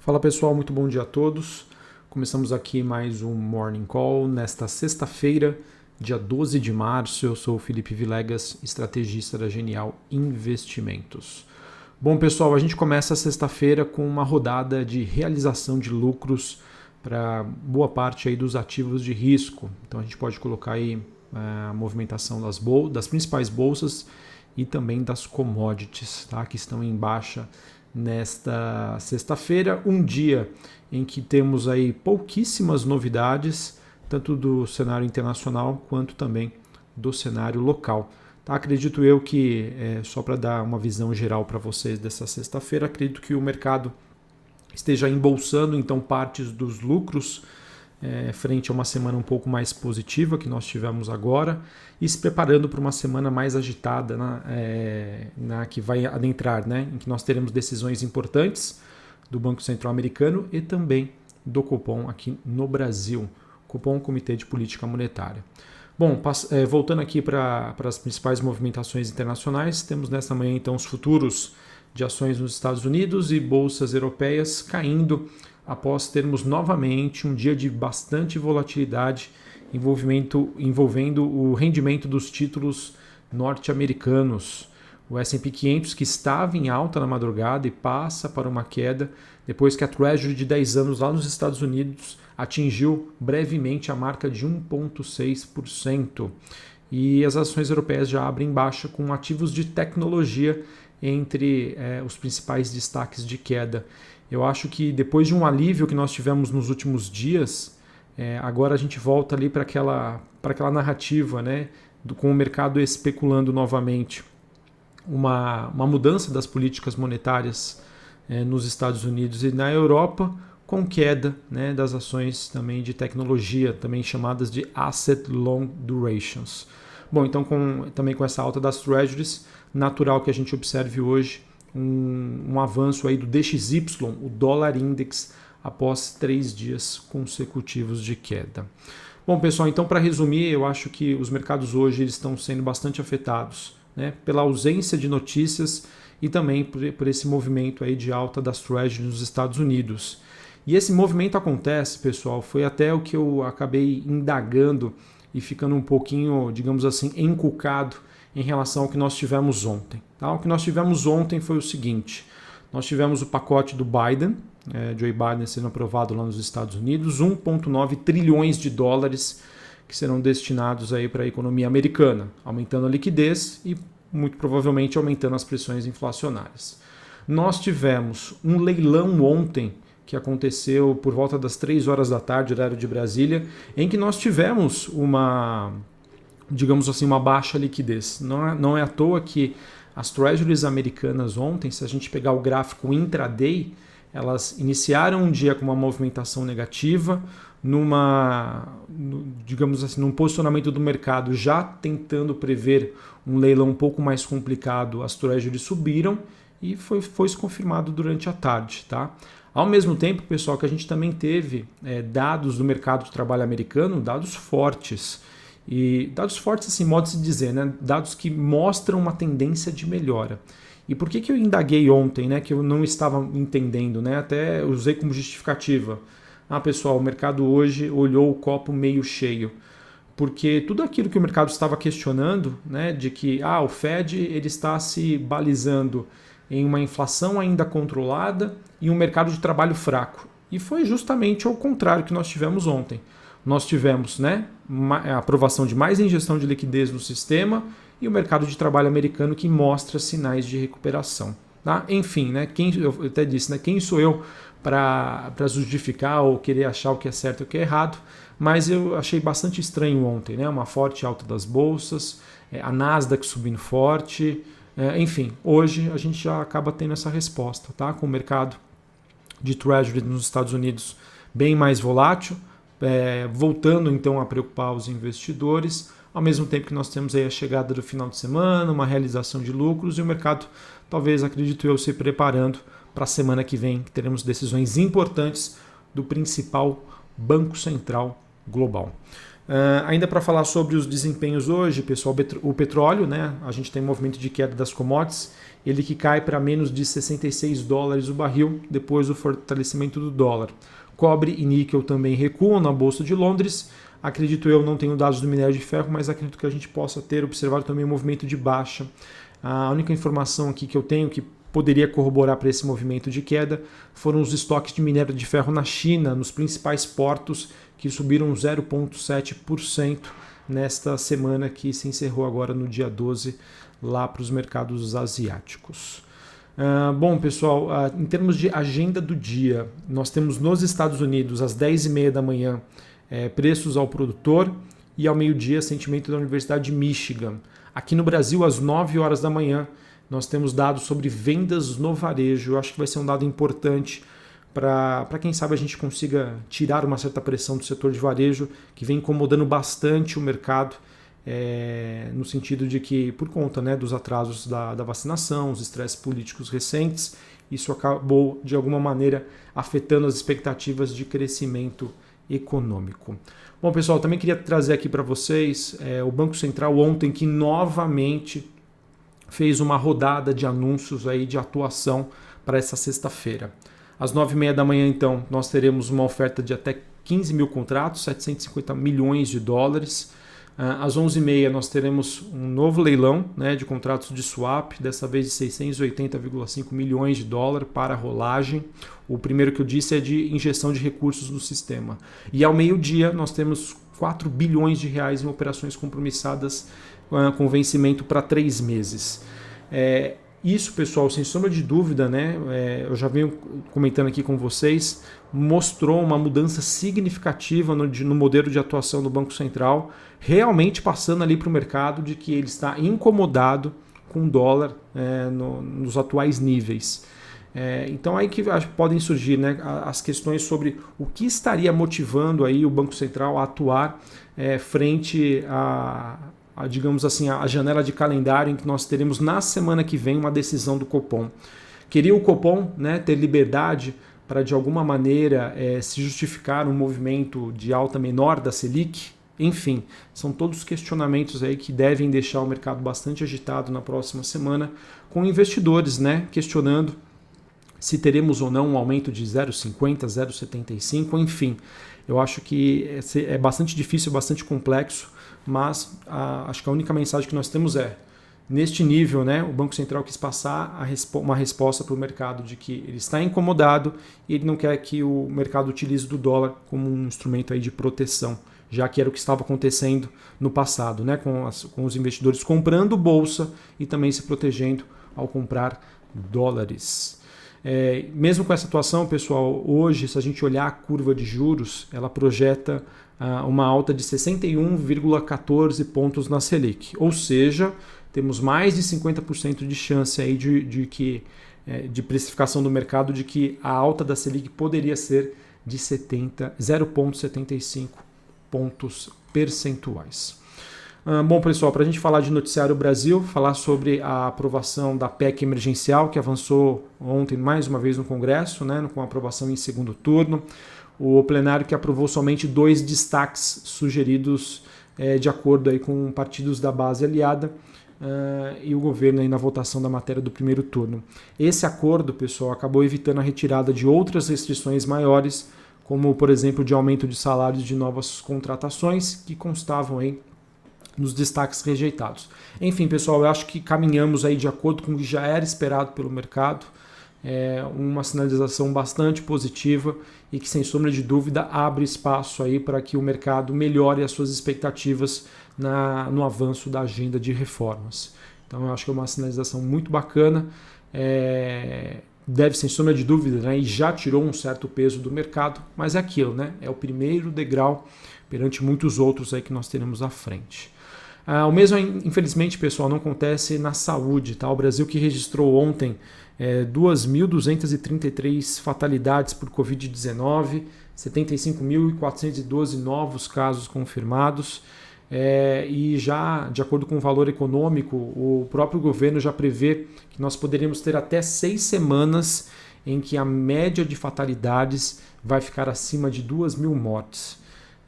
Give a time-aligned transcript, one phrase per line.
[0.00, 1.66] Fala pessoal, muito bom dia a todos.
[2.08, 5.58] Começamos aqui mais um Morning Call nesta sexta-feira,
[6.00, 7.26] dia 12 de março.
[7.26, 11.44] Eu sou o Felipe Vilegas, estrategista da Genial Investimentos.
[12.00, 16.62] Bom pessoal, a gente começa a sexta-feira com uma rodada de realização de lucros
[17.02, 19.70] para boa parte aí dos ativos de risco.
[19.86, 20.94] Então a gente pode colocar aí
[21.30, 24.06] é, a movimentação das, bol das principais bolsas
[24.56, 26.46] e também das commodities, tá?
[26.46, 27.46] que estão em baixa
[27.94, 30.50] nesta sexta-feira, um dia
[30.92, 33.78] em que temos aí pouquíssimas novidades,
[34.08, 36.52] tanto do cenário internacional quanto também
[36.96, 38.10] do cenário local.
[38.44, 38.54] Tá?
[38.54, 43.20] Acredito eu que, é, só para dar uma visão geral para vocês dessa sexta-feira, acredito
[43.20, 43.92] que o mercado
[44.74, 47.42] esteja embolsando então partes dos lucros
[48.02, 51.60] é, frente a uma semana um pouco mais positiva que nós tivemos agora
[52.00, 56.88] e se preparando para uma semana mais agitada na, é, na que vai adentrar, né,
[56.92, 58.80] em que nós teremos decisões importantes
[59.30, 61.12] do Banco Central Americano e também
[61.44, 63.28] do Copom aqui no Brasil,
[63.68, 65.44] Copom Comitê de Política Monetária.
[65.98, 66.20] Bom,
[66.50, 71.54] é, voltando aqui para as principais movimentações internacionais, temos nesta manhã então os futuros
[71.92, 75.28] de ações nos Estados Unidos e bolsas europeias caindo
[75.70, 79.30] após termos novamente um dia de bastante volatilidade
[79.72, 82.96] envolvimento, envolvendo o rendimento dos títulos
[83.32, 84.68] norte-americanos.
[85.08, 89.12] O S&P 500 que estava em alta na madrugada e passa para uma queda
[89.46, 94.28] depois que a Treasury de 10 anos lá nos Estados Unidos atingiu brevemente a marca
[94.28, 96.32] de 1,6%.
[96.90, 100.64] E as ações europeias já abrem baixa com ativos de tecnologia
[101.00, 103.86] entre eh, os principais destaques de queda.
[104.30, 107.78] Eu acho que depois de um alívio que nós tivemos nos últimos dias,
[108.16, 111.68] é, agora a gente volta ali para aquela, aquela narrativa, né,
[112.04, 114.24] do, com o mercado especulando novamente
[115.06, 117.82] uma, uma mudança das políticas monetárias
[118.28, 120.32] é, nos Estados Unidos e na Europa,
[120.66, 126.68] com queda né, das ações também de tecnologia, também chamadas de asset long durations.
[127.10, 131.42] Bom, então com, também com essa alta das treasuries, natural que a gente observe hoje
[131.74, 133.84] um, um avanço aí do DXY,
[134.22, 138.66] o dólar index, após três dias consecutivos de queda.
[139.26, 143.00] Bom, pessoal, então para resumir, eu acho que os mercados hoje eles estão sendo bastante
[143.00, 145.86] afetados né, pela ausência de notícias
[146.20, 150.20] e também por, por esse movimento aí de alta das treasuries nos Estados Unidos.
[150.66, 154.92] E esse movimento acontece, pessoal, foi até o que eu acabei indagando
[155.32, 157.96] e ficando um pouquinho, digamos assim, encucado
[158.34, 160.02] em relação ao que nós tivemos ontem.
[160.18, 160.32] Tá?
[160.32, 162.26] O que nós tivemos ontem foi o seguinte:
[162.72, 164.36] nós tivemos o pacote do Biden,
[164.72, 169.42] é, Joe Biden sendo aprovado lá nos Estados Unidos, 1,9 trilhões de dólares
[169.88, 173.76] que serão destinados aí para a economia americana, aumentando a liquidez e
[174.12, 176.80] muito provavelmente aumentando as pressões inflacionárias.
[177.26, 179.74] Nós tivemos um leilão ontem
[180.06, 183.46] que aconteceu por volta das 3 horas da tarde, horário de Brasília,
[183.76, 185.72] em que nós tivemos uma,
[186.50, 188.20] digamos assim, uma baixa liquidez.
[188.20, 189.54] Não é, não é à toa que
[189.94, 193.72] as treasuries americanas ontem, se a gente pegar o gráfico intraday,
[194.12, 197.22] elas iniciaram um dia com uma movimentação negativa,
[197.62, 198.66] numa,
[199.44, 202.96] digamos assim, num posicionamento do mercado já tentando prever
[203.26, 206.18] um leilão um pouco mais complicado, as treasuries subiram
[206.62, 209.10] e foi, foi confirmado durante a tarde, tá?
[209.52, 213.42] Ao mesmo tempo, pessoal, que a gente também teve é, dados do mercado de trabalho
[213.42, 215.20] americano, dados fortes.
[215.70, 217.72] E dados fortes, assim, modo de se dizer, né?
[217.80, 220.40] dados que mostram uma tendência de melhora.
[220.88, 224.16] E por que, que eu indaguei ontem, né, que eu não estava entendendo, né?
[224.16, 226.00] Até usei como justificativa.
[226.48, 229.52] Ah, pessoal, o mercado hoje olhou o copo meio cheio.
[230.16, 234.48] Porque tudo aquilo que o mercado estava questionando, né, de que ah, o Fed ele
[234.48, 236.08] está se balizando
[236.50, 240.26] em uma inflação ainda controlada e um mercado de trabalho fraco.
[240.50, 243.00] E foi justamente ao contrário que nós tivemos ontem
[243.44, 244.46] nós tivemos né,
[245.04, 247.62] a aprovação de mais injeção de liquidez no sistema
[248.00, 251.36] e o mercado de trabalho americano que mostra sinais de recuperação.
[251.64, 251.84] Tá?
[251.88, 254.22] Enfim, né, quem, eu até disse, né, quem sou eu
[254.62, 257.98] para justificar ou querer achar o que é certo e o que é errado,
[258.38, 262.20] mas eu achei bastante estranho ontem, né, uma forte alta das bolsas,
[262.52, 264.42] é, a Nasdaq subindo forte,
[264.76, 267.92] é, enfim, hoje a gente já acaba tendo essa resposta, tá?
[267.92, 268.56] com o mercado
[269.42, 270.96] de Treasury nos Estados Unidos
[271.34, 272.36] bem mais volátil,
[272.80, 277.30] é, voltando então a preocupar os investidores, ao mesmo tempo que nós temos aí a
[277.30, 280.46] chegada do final de semana, uma realização de lucros e o mercado,
[280.88, 282.58] talvez, acredito eu, se preparando
[282.94, 285.56] para a semana que vem, que teremos decisões importantes
[285.94, 286.84] do principal
[287.16, 288.92] banco central global.
[289.48, 293.34] Uh, ainda para falar sobre os desempenhos hoje, pessoal, o petróleo, né?
[293.44, 295.32] A gente tem um movimento de queda das commodities,
[295.66, 300.50] ele que cai para menos de 66 dólares o barril depois do fortalecimento do dólar.
[301.00, 303.70] Cobre e níquel também recuam na bolsa de Londres.
[304.02, 307.00] Acredito eu, não tenho dados do minério de ferro, mas acredito que a gente possa
[307.00, 308.86] ter observado também um movimento de baixa.
[309.42, 313.62] A única informação aqui que eu tenho que poderia corroborar para esse movimento de queda
[313.94, 317.48] foram os estoques de minério de ferro na China, nos principais portos,
[317.78, 320.00] que subiram 0,7%
[320.46, 323.38] nesta semana que se encerrou agora no dia 12
[323.82, 326.02] lá para os mercados asiáticos.
[326.60, 331.40] Uh, bom, pessoal, uh, em termos de agenda do dia, nós temos nos Estados Unidos,
[331.40, 332.60] às 10h30 da manhã,
[333.10, 334.52] é, preços ao produtor
[334.94, 337.36] e ao meio-dia, sentimento da Universidade de Michigan.
[337.74, 339.66] Aqui no Brasil, às 9 horas da manhã,
[340.10, 342.52] nós temos dados sobre vendas no varejo.
[342.52, 344.04] Eu acho que vai ser um dado importante
[344.52, 348.84] para quem sabe a gente consiga tirar uma certa pressão do setor de varejo, que
[348.84, 350.76] vem incomodando bastante o mercado,
[351.26, 355.96] é, no sentido de que, por conta né, dos atrasos da, da vacinação, os estresses
[355.96, 357.16] políticos recentes,
[357.50, 361.90] isso acabou de alguma maneira afetando as expectativas de crescimento
[362.28, 363.16] econômico.
[363.60, 368.48] Bom, pessoal, também queria trazer aqui para vocês é, o Banco Central ontem que novamente
[369.28, 372.08] fez uma rodada de anúncios aí de atuação
[372.44, 373.52] para essa sexta-feira.
[373.98, 377.48] Às nove e meia da manhã, então, nós teremos uma oferta de até 15 mil
[377.48, 380.12] contratos, 750 milhões de dólares.
[380.62, 385.24] Ah, às 11h30 nós teremos um novo leilão né, de contratos de swap, dessa vez
[385.24, 388.62] de 680,5 milhões de dólares para rolagem.
[389.08, 391.96] O primeiro que eu disse é de injeção de recursos no sistema.
[392.30, 396.68] E ao meio-dia nós temos 4 bilhões de reais em operações compromissadas
[397.10, 399.24] uh, com vencimento para três meses.
[399.72, 403.32] É, isso, pessoal, sem sombra de dúvida, né, é, eu já venho
[403.72, 409.34] comentando aqui com vocês, mostrou uma mudança significativa no, no modelo de atuação do Banco
[409.34, 413.74] Central, realmente passando ali para o mercado de que ele está incomodado
[414.08, 417.04] com o dólar é, no, nos atuais níveis.
[417.54, 418.44] É, então aí que
[418.76, 423.42] podem surgir né, as questões sobre o que estaria motivando aí o Banco Central a
[423.42, 424.00] atuar
[424.36, 426.16] é, frente a,
[426.60, 430.16] a, digamos assim, a janela de calendário em que nós teremos na semana que vem
[430.16, 431.30] uma decisão do Copom.
[431.88, 433.94] Queria o Copom né, ter liberdade
[434.28, 439.10] para de alguma maneira é, se justificar um movimento de alta menor da Selic?
[439.38, 444.70] Enfim, são todos questionamentos aí que devem deixar o mercado bastante agitado na próxima semana,
[445.08, 446.94] com investidores né, questionando
[447.80, 451.56] se teremos ou não um aumento de 0,50, 0,75, enfim.
[452.06, 455.10] Eu acho que é bastante difícil, bastante complexo
[455.46, 457.96] mas a, acho que a única mensagem que nós temos é
[458.50, 462.56] neste nível, né, o Banco Central quis passar respo uma resposta para o mercado de
[462.56, 463.94] que ele está incomodado
[464.28, 467.70] e ele não quer que o mercado utilize do dólar como um instrumento aí de
[467.70, 468.36] proteção,
[468.68, 470.08] já que era o que estava acontecendo
[470.40, 474.84] no passado, né, com, as, com os investidores comprando bolsa e também se protegendo
[475.14, 475.80] ao comprar
[476.12, 477.20] dólares.
[477.62, 481.86] É, mesmo com essa atuação, pessoal, hoje, se a gente olhar a curva de juros,
[481.92, 482.82] ela projeta
[483.46, 486.94] uma alta de 61,14 pontos na Selic.
[486.98, 487.72] Ou seja,
[488.12, 491.22] temos mais de 50% de chance aí de, de que
[491.66, 497.88] é, de precificação do mercado de que a alta da Selic poderia ser de 0,75
[498.50, 500.40] pontos percentuais.
[501.04, 505.08] Ah, bom, pessoal, para a gente falar de Noticiário Brasil, falar sobre a aprovação da
[505.08, 509.94] PEC emergencial, que avançou ontem mais uma vez no Congresso, né, com aprovação em segundo
[509.94, 510.42] turno
[511.00, 514.62] o plenário que aprovou somente dois destaques sugeridos
[514.98, 517.50] é, de acordo aí com partidos da base aliada
[517.98, 521.02] uh, e o governo aí na votação da matéria do primeiro turno.
[521.38, 525.48] Esse acordo, pessoal, acabou evitando a retirada de outras restrições maiores,
[525.84, 530.20] como, por exemplo, de aumento de salários de novas contratações que constavam aí
[530.98, 532.28] nos destaques rejeitados.
[532.60, 535.92] Enfim, pessoal, eu acho que caminhamos aí de acordo com o que já era esperado
[535.92, 536.66] pelo mercado
[537.24, 539.96] é uma sinalização bastante positiva
[540.32, 544.10] e que, sem sombra de dúvida, abre espaço aí para que o mercado melhore as
[544.10, 545.26] suas expectativas
[545.58, 548.14] na, no avanço da agenda de reformas.
[548.46, 550.46] Então, eu acho que é uma sinalização muito bacana.
[550.92, 555.60] É, deve, sem sombra de dúvida, né, e já tirou um certo peso do mercado,
[555.76, 556.54] mas é aquilo, né?
[556.60, 557.86] É o primeiro degrau
[558.28, 560.72] perante muitos outros aí que nós teremos à frente.
[561.32, 564.34] Ah, o mesmo, infelizmente, pessoal, não acontece na saúde.
[564.34, 564.50] Tá?
[564.50, 565.96] O Brasil que registrou ontem
[566.36, 570.64] é, 2.233 fatalidades por Covid-19,
[570.98, 574.64] 75.412 novos casos confirmados.
[575.08, 580.20] É, e já, de acordo com o valor econômico, o próprio governo já prevê que
[580.20, 582.50] nós poderíamos ter até seis semanas
[582.84, 587.38] em que a média de fatalidades vai ficar acima de 2 mil mortes.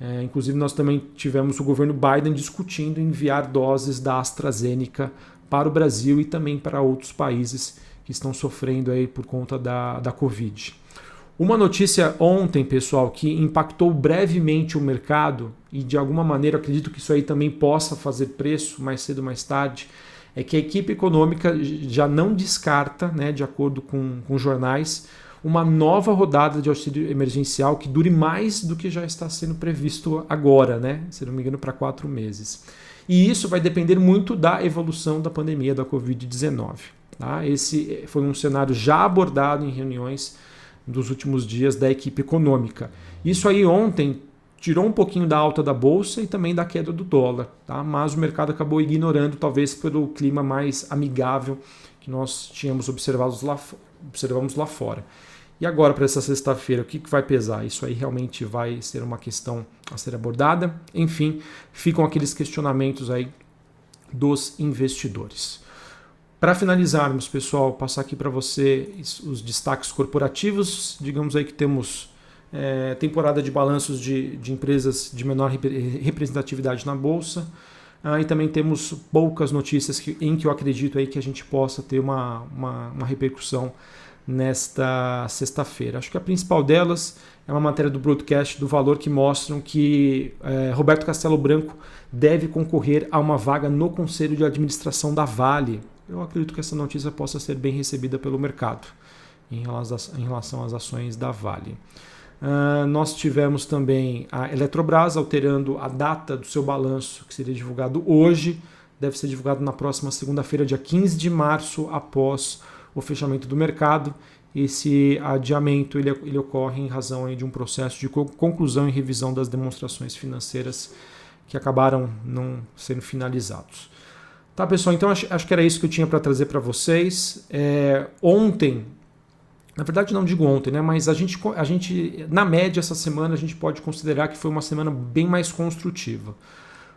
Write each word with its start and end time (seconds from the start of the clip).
É, 0.00 0.22
inclusive, 0.22 0.56
nós 0.56 0.72
também 0.72 1.02
tivemos 1.14 1.60
o 1.60 1.64
governo 1.64 1.94
Biden 1.94 2.32
discutindo 2.32 3.00
enviar 3.00 3.46
doses 3.46 4.00
da 4.00 4.18
AstraZeneca 4.18 5.12
para 5.48 5.68
o 5.68 5.70
Brasil 5.70 6.20
e 6.20 6.24
também 6.24 6.58
para 6.58 6.80
outros 6.80 7.12
países 7.12 7.78
que 8.04 8.10
estão 8.10 8.34
sofrendo 8.34 8.90
aí 8.90 9.06
por 9.06 9.24
conta 9.26 9.58
da, 9.58 10.00
da 10.00 10.10
Covid. 10.10 10.74
Uma 11.38 11.56
notícia 11.56 12.14
ontem, 12.18 12.64
pessoal, 12.64 13.10
que 13.10 13.32
impactou 13.32 13.92
brevemente 13.92 14.76
o 14.76 14.80
mercado 14.80 15.52
e 15.72 15.82
de 15.82 15.96
alguma 15.96 16.22
maneira 16.22 16.58
acredito 16.58 16.90
que 16.90 16.98
isso 16.98 17.12
aí 17.12 17.22
também 17.22 17.50
possa 17.50 17.96
fazer 17.96 18.26
preço 18.26 18.82
mais 18.82 19.00
cedo 19.00 19.18
ou 19.18 19.24
mais 19.24 19.42
tarde, 19.42 19.88
é 20.36 20.42
que 20.42 20.56
a 20.56 20.58
equipe 20.58 20.92
econômica 20.92 21.58
já 21.62 22.06
não 22.06 22.34
descarta, 22.34 23.08
né, 23.08 23.32
de 23.32 23.42
acordo 23.42 23.82
com, 23.82 24.20
com 24.26 24.38
jornais, 24.38 25.08
uma 25.44 25.64
nova 25.64 26.12
rodada 26.12 26.62
de 26.62 26.68
auxílio 26.68 27.10
emergencial 27.10 27.76
que 27.76 27.88
dure 27.88 28.10
mais 28.10 28.62
do 28.62 28.76
que 28.76 28.88
já 28.88 29.04
está 29.04 29.28
sendo 29.28 29.56
previsto 29.56 30.24
agora, 30.28 30.78
né? 30.78 31.02
Se 31.10 31.24
não 31.24 31.32
me 31.32 31.42
engano, 31.42 31.58
para 31.58 31.72
quatro 31.72 32.08
meses. 32.08 32.64
E 33.08 33.28
isso 33.28 33.48
vai 33.48 33.60
depender 33.60 33.98
muito 33.98 34.36
da 34.36 34.64
evolução 34.64 35.20
da 35.20 35.30
pandemia 35.30 35.74
da 35.74 35.84
Covid-19. 35.84 36.78
Tá? 37.18 37.46
Esse 37.46 38.04
foi 38.06 38.22
um 38.22 38.34
cenário 38.34 38.74
já 38.74 39.04
abordado 39.04 39.64
em 39.64 39.70
reuniões 39.70 40.36
dos 40.86 41.10
últimos 41.10 41.46
dias 41.46 41.76
da 41.76 41.90
equipe 41.90 42.22
econômica. 42.22 42.90
Isso 43.24 43.48
aí 43.48 43.64
ontem 43.64 44.22
tirou 44.58 44.86
um 44.86 44.92
pouquinho 44.92 45.26
da 45.26 45.36
alta 45.36 45.62
da 45.62 45.74
bolsa 45.74 46.22
e 46.22 46.26
também 46.26 46.54
da 46.54 46.64
queda 46.64 46.92
do 46.92 47.02
dólar, 47.02 47.48
tá? 47.66 47.82
mas 47.82 48.14
o 48.14 48.18
mercado 48.18 48.52
acabou 48.52 48.80
ignorando, 48.80 49.36
talvez 49.36 49.74
pelo 49.74 50.06
clima 50.08 50.40
mais 50.40 50.86
amigável 50.90 51.58
que 52.00 52.08
nós 52.08 52.48
tínhamos 52.52 52.88
observado 52.88 53.36
lá, 53.42 53.58
observamos 54.08 54.54
lá 54.54 54.66
fora. 54.66 55.04
E 55.62 55.66
agora, 55.66 55.94
para 55.94 56.04
essa 56.04 56.20
sexta-feira, 56.20 56.82
o 56.82 56.84
que, 56.84 56.98
que 56.98 57.08
vai 57.08 57.22
pesar? 57.22 57.64
Isso 57.64 57.86
aí 57.86 57.92
realmente 57.92 58.44
vai 58.44 58.82
ser 58.82 59.00
uma 59.00 59.16
questão 59.16 59.64
a 59.92 59.96
ser 59.96 60.12
abordada. 60.12 60.74
Enfim, 60.92 61.40
ficam 61.72 62.04
aqueles 62.04 62.34
questionamentos 62.34 63.08
aí 63.12 63.28
dos 64.12 64.58
investidores. 64.58 65.62
Para 66.40 66.52
finalizarmos, 66.56 67.28
pessoal, 67.28 67.74
passar 67.74 68.00
aqui 68.00 68.16
para 68.16 68.28
você 68.28 68.92
os 69.22 69.40
destaques 69.40 69.92
corporativos. 69.92 70.98
Digamos 71.00 71.36
aí 71.36 71.44
que 71.44 71.54
temos 71.54 72.12
é, 72.52 72.96
temporada 72.96 73.40
de 73.40 73.52
balanços 73.52 74.00
de, 74.00 74.36
de 74.38 74.52
empresas 74.52 75.12
de 75.14 75.24
menor 75.24 75.48
representatividade 75.48 76.84
na 76.84 76.96
Bolsa. 76.96 77.46
Ah, 78.02 78.20
e 78.20 78.24
também 78.24 78.48
temos 78.48 78.94
poucas 79.12 79.52
notícias 79.52 80.00
que, 80.00 80.16
em 80.20 80.34
que 80.34 80.44
eu 80.44 80.50
acredito 80.50 80.98
aí 80.98 81.06
que 81.06 81.20
a 81.20 81.22
gente 81.22 81.44
possa 81.44 81.84
ter 81.84 82.00
uma, 82.00 82.40
uma, 82.52 82.88
uma 82.88 83.06
repercussão 83.06 83.72
nesta 84.26 85.26
sexta-feira. 85.28 85.98
Acho 85.98 86.10
que 86.10 86.16
a 86.16 86.20
principal 86.20 86.62
delas 86.62 87.18
é 87.46 87.52
uma 87.52 87.60
matéria 87.60 87.90
do 87.90 87.98
broadcast 87.98 88.58
do 88.60 88.68
Valor 88.68 88.98
que 88.98 89.10
mostram 89.10 89.60
que 89.60 90.32
é, 90.42 90.70
Roberto 90.72 91.04
Castelo 91.04 91.36
Branco 91.36 91.76
deve 92.12 92.48
concorrer 92.48 93.08
a 93.10 93.18
uma 93.18 93.36
vaga 93.36 93.68
no 93.68 93.90
Conselho 93.90 94.36
de 94.36 94.44
Administração 94.44 95.12
da 95.12 95.24
Vale 95.24 95.80
eu 96.12 96.20
acredito 96.20 96.52
que 96.52 96.60
essa 96.60 96.76
notícia 96.76 97.10
possa 97.10 97.40
ser 97.40 97.54
bem 97.54 97.72
recebida 97.72 98.18
pelo 98.18 98.38
mercado 98.38 98.86
em 99.50 99.62
relação 100.24 100.64
às 100.64 100.72
ações 100.72 101.16
da 101.16 101.30
Vale. 101.30 101.76
Uh, 102.40 102.86
nós 102.86 103.14
tivemos 103.14 103.64
também 103.64 104.26
a 104.32 104.52
Eletrobras 104.52 105.16
alterando 105.16 105.78
a 105.78 105.88
data 105.88 106.36
do 106.36 106.46
seu 106.46 106.62
balanço, 106.62 107.24
que 107.26 107.34
seria 107.34 107.54
divulgado 107.54 108.02
hoje, 108.06 108.60
deve 108.98 109.16
ser 109.16 109.28
divulgado 109.28 109.62
na 109.62 109.72
próxima 109.72 110.10
segunda-feira, 110.10 110.66
dia 110.66 110.78
15 110.78 111.16
de 111.16 111.30
março, 111.30 111.88
após 111.90 112.62
o 112.94 113.00
fechamento 113.00 113.46
do 113.48 113.56
mercado. 113.56 114.14
Esse 114.54 115.18
adiamento 115.22 115.98
ele, 115.98 116.10
ele 116.10 116.38
ocorre 116.38 116.82
em 116.82 116.86
razão 116.86 117.34
de 117.34 117.44
um 117.44 117.50
processo 117.50 117.98
de 117.98 118.08
conclusão 118.08 118.88
e 118.88 118.92
revisão 118.92 119.32
das 119.32 119.48
demonstrações 119.48 120.14
financeiras 120.14 120.94
que 121.48 121.56
acabaram 121.56 122.10
não 122.24 122.60
sendo 122.76 123.00
finalizados. 123.00 123.90
Tá, 124.54 124.66
pessoal, 124.66 124.94
então 124.94 125.08
acho, 125.08 125.26
acho 125.32 125.46
que 125.46 125.52
era 125.54 125.62
isso 125.62 125.80
que 125.80 125.86
eu 125.86 125.90
tinha 125.90 126.06
para 126.06 126.20
trazer 126.20 126.46
para 126.46 126.60
vocês. 126.60 127.46
É, 127.48 128.06
ontem, 128.20 128.84
na 129.74 129.82
verdade 129.82 130.12
não 130.12 130.24
digo 130.24 130.44
ontem, 130.44 130.70
né, 130.70 130.82
mas 130.82 131.08
a 131.08 131.14
gente, 131.14 131.38
a 131.56 131.64
gente, 131.64 132.26
na 132.28 132.44
média, 132.44 132.78
essa 132.78 132.94
semana, 132.94 133.32
a 133.32 133.36
gente 133.36 133.56
pode 133.56 133.80
considerar 133.80 134.28
que 134.28 134.36
foi 134.36 134.50
uma 134.50 134.60
semana 134.60 134.90
bem 134.90 135.26
mais 135.26 135.50
construtiva. 135.50 136.34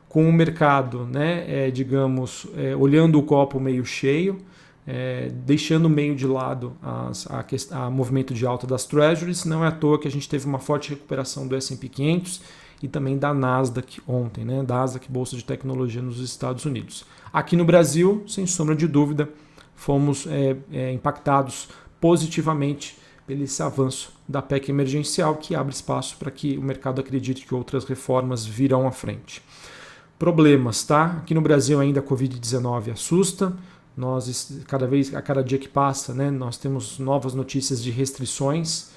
Com 0.09 0.27
o 0.27 0.33
mercado, 0.33 1.05
né, 1.05 1.45
é, 1.47 1.71
digamos, 1.71 2.47
é, 2.57 2.75
olhando 2.75 3.17
o 3.17 3.23
copo 3.23 3.59
meio 3.59 3.85
cheio, 3.85 4.41
é, 4.87 5.29
deixando 5.29 5.89
meio 5.89 6.15
de 6.15 6.27
lado 6.27 6.75
as, 6.81 7.27
a, 7.29 7.45
a 7.85 7.89
movimento 7.89 8.33
de 8.33 8.45
alta 8.45 8.67
das 8.67 8.85
treasuries, 8.85 9.45
não 9.45 9.63
é 9.63 9.67
à 9.67 9.71
toa 9.71 9.99
que 9.99 10.07
a 10.07 10.11
gente 10.11 10.29
teve 10.29 10.45
uma 10.45 10.59
forte 10.59 10.91
recuperação 10.91 11.47
do 11.47 11.55
S&P 11.55 11.89
500 11.89 12.41
e 12.83 12.87
também 12.87 13.17
da 13.17 13.33
Nasdaq 13.33 14.01
ontem, 14.07 14.45
né? 14.45 14.63
Nasdaq 14.67 15.11
Bolsa 15.11 15.35
de 15.35 15.43
Tecnologia 15.43 16.01
nos 16.01 16.19
Estados 16.19 16.65
Unidos. 16.65 17.05
Aqui 17.33 17.55
no 17.55 17.65
Brasil, 17.65 18.23
sem 18.27 18.45
sombra 18.45 18.75
de 18.75 18.87
dúvida, 18.87 19.29
fomos 19.75 20.27
é, 20.27 20.55
é, 20.71 20.91
impactados 20.91 21.67
positivamente 21.99 22.97
pelo 23.25 23.43
esse 23.43 23.61
avanço 23.63 24.13
da 24.27 24.41
PEC 24.41 24.69
emergencial 24.69 25.35
que 25.35 25.55
abre 25.55 25.73
espaço 25.73 26.15
para 26.17 26.29
que 26.29 26.57
o 26.57 26.61
mercado 26.61 27.01
acredite 27.01 27.45
que 27.45 27.55
outras 27.55 27.85
reformas 27.85 28.45
virão 28.45 28.87
à 28.87 28.91
frente. 28.91 29.41
Problemas, 30.19 30.83
tá? 30.83 31.17
Aqui 31.23 31.33
no 31.33 31.41
Brasil 31.41 31.79
ainda 31.79 31.99
a 31.99 32.03
Covid-19 32.03 32.91
assusta. 32.91 33.53
Nós 33.95 34.59
cada 34.67 34.85
vez 34.85 35.13
a 35.13 35.21
cada 35.21 35.43
dia 35.43 35.57
que 35.57 35.69
passa, 35.69 36.13
né, 36.13 36.29
nós 36.29 36.57
temos 36.57 36.99
novas 36.99 37.33
notícias 37.33 37.81
de 37.81 37.91
restrições 37.91 38.89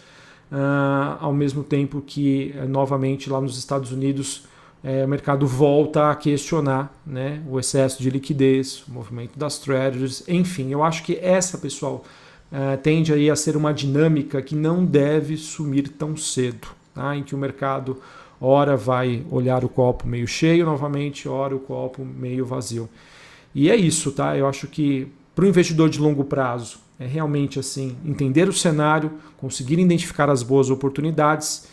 uh, 0.50 1.18
ao 1.20 1.32
mesmo 1.32 1.62
tempo 1.62 2.02
que, 2.04 2.54
uh, 2.56 2.68
novamente, 2.68 3.30
lá 3.30 3.40
nos 3.40 3.56
Estados 3.56 3.92
Unidos, 3.92 4.44
uh, 4.82 5.04
o 5.04 5.08
mercado 5.08 5.46
volta 5.46 6.10
a 6.10 6.16
questionar 6.16 6.92
né, 7.06 7.42
o 7.48 7.60
excesso 7.60 8.02
de 8.02 8.10
liquidez, 8.10 8.82
o 8.88 8.92
movimento 8.92 9.38
das 9.38 9.58
treasuries, 9.58 10.24
enfim, 10.26 10.70
eu 10.70 10.82
acho 10.82 11.04
que 11.04 11.16
essa, 11.16 11.58
pessoal, 11.58 12.04
eh, 12.50 12.76
tende 12.78 13.12
aí 13.12 13.28
a 13.28 13.36
ser 13.36 13.56
uma 13.56 13.74
dinâmica 13.74 14.40
que 14.40 14.54
não 14.54 14.84
deve 14.84 15.36
sumir 15.36 15.88
tão 15.88 16.16
cedo, 16.16 16.68
tá? 16.94 17.14
em 17.14 17.22
que 17.22 17.34
o 17.34 17.38
mercado 17.38 17.98
ora 18.40 18.74
vai 18.74 19.22
olhar 19.30 19.64
o 19.64 19.68
copo 19.68 20.06
meio 20.06 20.26
cheio 20.26 20.64
novamente, 20.64 21.28
ora 21.28 21.54
o 21.54 21.60
copo 21.60 22.02
meio 22.04 22.46
vazio. 22.46 22.88
E 23.54 23.70
é 23.70 23.76
isso, 23.76 24.12
tá? 24.12 24.36
Eu 24.36 24.46
acho 24.46 24.66
que 24.66 25.08
para 25.34 25.44
o 25.44 25.48
investidor 25.48 25.88
de 25.88 25.98
longo 25.98 26.24
prazo, 26.24 26.78
é 26.98 27.06
realmente 27.06 27.58
assim 27.58 27.96
entender 28.04 28.48
o 28.48 28.52
cenário, 28.52 29.12
conseguir 29.36 29.78
identificar 29.78 30.28
as 30.28 30.42
boas 30.42 30.68
oportunidades. 30.68 31.68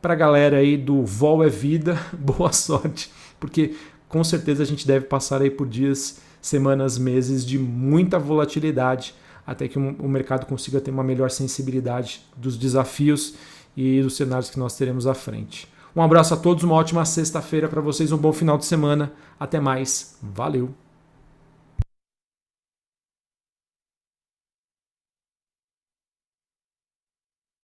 Para 0.00 0.14
a 0.14 0.16
galera 0.16 0.56
aí 0.56 0.76
do 0.76 1.04
Vol 1.04 1.44
é 1.44 1.48
Vida, 1.48 2.00
boa 2.18 2.52
sorte, 2.52 3.12
porque 3.38 3.74
com 4.08 4.24
certeza 4.24 4.62
a 4.62 4.66
gente 4.66 4.86
deve 4.86 5.04
passar 5.04 5.42
aí 5.42 5.50
por 5.50 5.68
dias, 5.68 6.20
semanas, 6.40 6.96
meses 6.96 7.44
de 7.44 7.58
muita 7.58 8.18
volatilidade 8.18 9.14
até 9.46 9.68
que 9.68 9.78
o 9.78 10.08
mercado 10.08 10.46
consiga 10.46 10.80
ter 10.80 10.90
uma 10.90 11.02
melhor 11.02 11.30
sensibilidade 11.30 12.22
dos 12.36 12.56
desafios 12.56 13.34
e 13.76 14.00
dos 14.00 14.16
cenários 14.16 14.48
que 14.48 14.58
nós 14.58 14.76
teremos 14.76 15.06
à 15.06 15.14
frente. 15.14 15.68
Um 15.94 16.02
abraço 16.02 16.34
a 16.34 16.36
todos, 16.36 16.62
uma 16.62 16.74
ótima 16.74 17.04
sexta-feira 17.04 17.68
para 17.68 17.80
vocês, 17.80 18.12
um 18.12 18.16
bom 18.16 18.32
final 18.32 18.56
de 18.56 18.64
semana. 18.64 19.12
Até 19.38 19.58
mais. 19.58 20.16
Valeu! 20.22 20.89